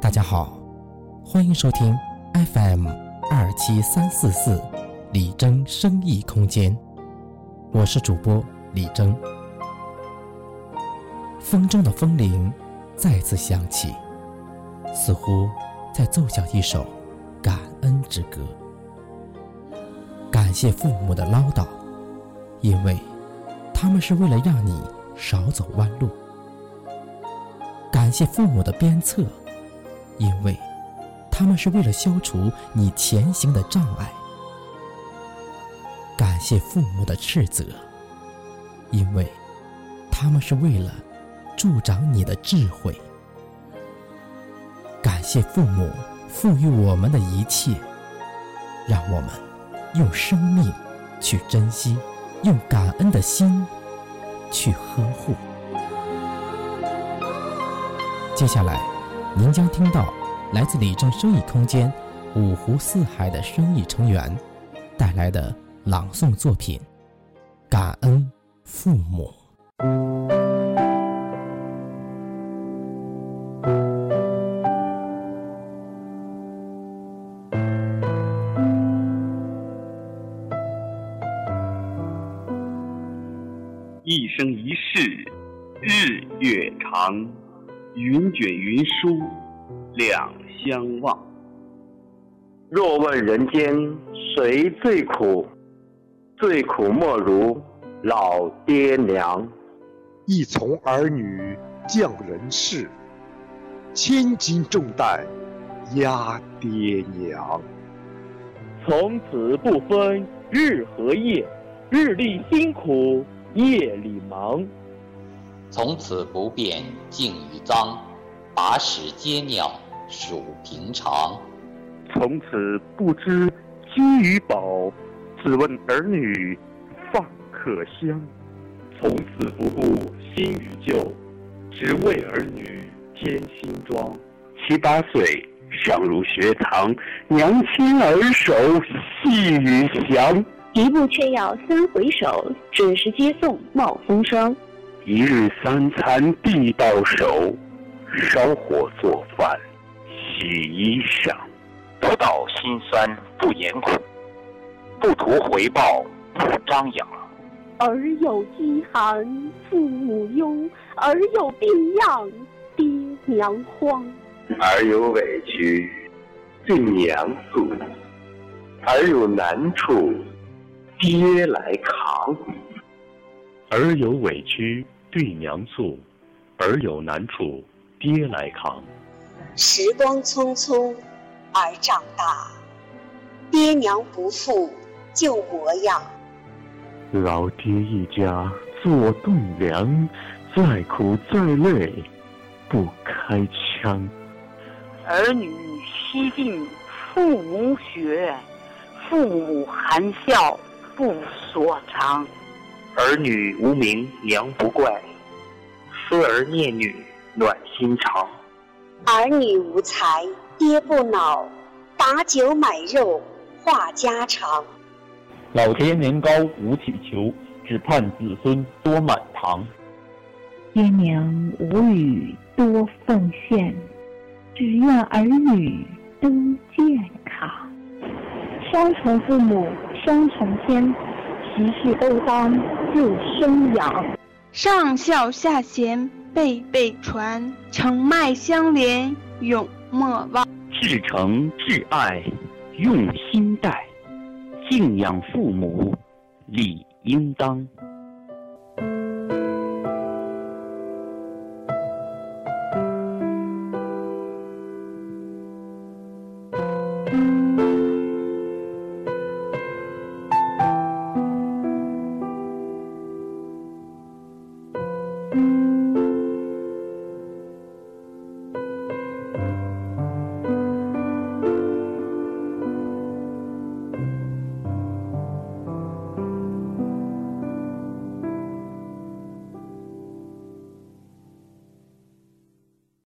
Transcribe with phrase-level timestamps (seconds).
[0.00, 0.56] 大家好，
[1.24, 1.96] 欢迎收听
[2.32, 2.88] FM
[3.30, 4.62] 二七三四四
[5.12, 6.76] 李征生意空间，
[7.72, 9.16] 我是主播李征。
[11.40, 12.52] 风中的风铃
[12.96, 13.94] 再次响起，
[14.94, 15.48] 似乎
[15.92, 16.86] 在奏响一首
[17.42, 18.40] 感恩之歌。
[20.30, 21.66] 感谢父母的唠叨，
[22.60, 22.98] 因为
[23.72, 24.80] 他们是为了让你
[25.14, 26.08] 少走弯路；
[28.06, 29.24] 感谢父母的鞭策，
[30.18, 30.56] 因为
[31.28, 34.06] 他们是为了消除你前行的障碍；
[36.16, 37.64] 感谢父母的斥责，
[38.92, 39.26] 因为
[40.08, 40.92] 他们是为了
[41.56, 42.92] 助长你的智慧；
[45.02, 45.90] 感谢父母
[46.28, 47.74] 赋予我们的一切，
[48.86, 49.30] 让我们。
[49.94, 50.72] 用生命
[51.20, 51.98] 去珍惜，
[52.44, 53.66] 用感恩的心
[54.52, 55.34] 去呵护。
[58.36, 58.78] 接下来，
[59.34, 60.12] 您将听到
[60.52, 61.90] 来自李正生意空间
[62.34, 64.30] 五湖四海的生意成员
[64.98, 66.78] 带来的朗诵作品
[67.70, 68.30] 《感恩
[68.62, 69.32] 父母》。
[84.04, 85.24] 一生一世，
[85.80, 87.26] 日月长，
[87.96, 89.18] 云卷云舒，
[89.94, 90.30] 两
[90.62, 91.18] 相望。
[92.68, 93.74] 若问人间
[94.36, 95.46] 谁最苦，
[96.36, 97.58] 最苦莫如
[98.02, 99.48] 老爹娘。
[100.26, 101.56] 一从儿女
[101.88, 102.86] 降人世，
[103.94, 105.26] 千斤重担
[105.94, 107.58] 压爹娘。
[108.84, 111.48] 从此不分日和夜，
[111.88, 113.24] 日里辛苦。
[113.54, 114.62] 夜里忙，
[115.76, 118.02] 从此不辨净与脏，
[118.54, 119.70] 把屎接尿
[120.08, 121.38] 属平常。
[122.10, 123.46] 从此不知
[123.94, 124.90] 饥与饱，
[125.44, 126.58] 只问儿女
[127.12, 128.18] 饭可香。
[128.98, 129.82] 从此不顾
[130.34, 131.12] 新与旧，
[131.70, 134.18] 只为儿女添新装。
[134.66, 136.96] 七八岁上入学堂，
[137.28, 138.54] 娘亲儿手
[139.22, 140.42] 细雨翔。
[140.72, 144.56] 一步却要三回首，准时接送冒风霜。
[145.06, 147.54] 一日三餐必到手，
[148.12, 149.56] 烧火做饭，
[150.08, 151.32] 洗衣裳。
[152.00, 153.92] 得到辛酸不言苦，
[155.00, 157.08] 不图回报不张扬。
[157.78, 159.24] 儿有饥寒
[159.70, 161.68] 父母忧，儿有病
[162.00, 162.28] 恙
[162.74, 162.84] 爹
[163.26, 164.04] 娘慌。
[164.58, 165.88] 儿有委屈
[166.66, 167.64] 对娘诉，
[168.84, 170.12] 儿有难处。
[170.98, 172.36] 爹来扛，
[173.70, 174.84] 儿有委屈
[175.16, 175.98] 对娘诉，
[176.58, 177.64] 儿有难处
[177.98, 178.84] 爹来扛。
[179.56, 180.94] 时光匆匆，
[181.54, 182.48] 儿长大，
[183.50, 184.70] 爹娘不复
[185.14, 186.02] 旧模样。
[187.12, 190.06] 老爹一家做栋梁，
[190.54, 191.90] 再苦再累
[192.68, 194.06] 不开腔。
[195.06, 195.50] 儿女
[196.12, 196.68] 惜尽
[197.14, 198.36] 父母血，
[199.08, 200.60] 父母含笑。
[200.94, 201.14] 不
[201.52, 202.26] 所长，
[202.98, 204.90] 儿女无名娘不怪，
[206.08, 206.96] 思儿念女
[207.34, 208.26] 暖心肠。
[209.04, 210.24] 儿女无才
[210.56, 211.46] 爹不恼，
[211.98, 213.20] 把酒买肉
[213.62, 214.64] 话家常。
[215.52, 217.30] 老天年高无乞求，
[217.66, 219.62] 只盼子孙多满堂。
[220.72, 223.76] 爹娘无语多奉献，
[224.54, 225.86] 只愿儿女
[226.18, 226.30] 都
[226.74, 227.50] 健康。
[228.70, 229.68] 双重父母。
[230.04, 230.94] 双重天，
[231.56, 232.52] 其事都当
[232.94, 234.16] 就生养，
[234.52, 240.46] 上孝下贤，辈辈传，承脉相连，永莫忘。
[240.70, 242.22] 至诚至爱，
[242.78, 243.84] 用心待，
[244.70, 245.94] 敬养父母，
[246.46, 247.66] 理应当。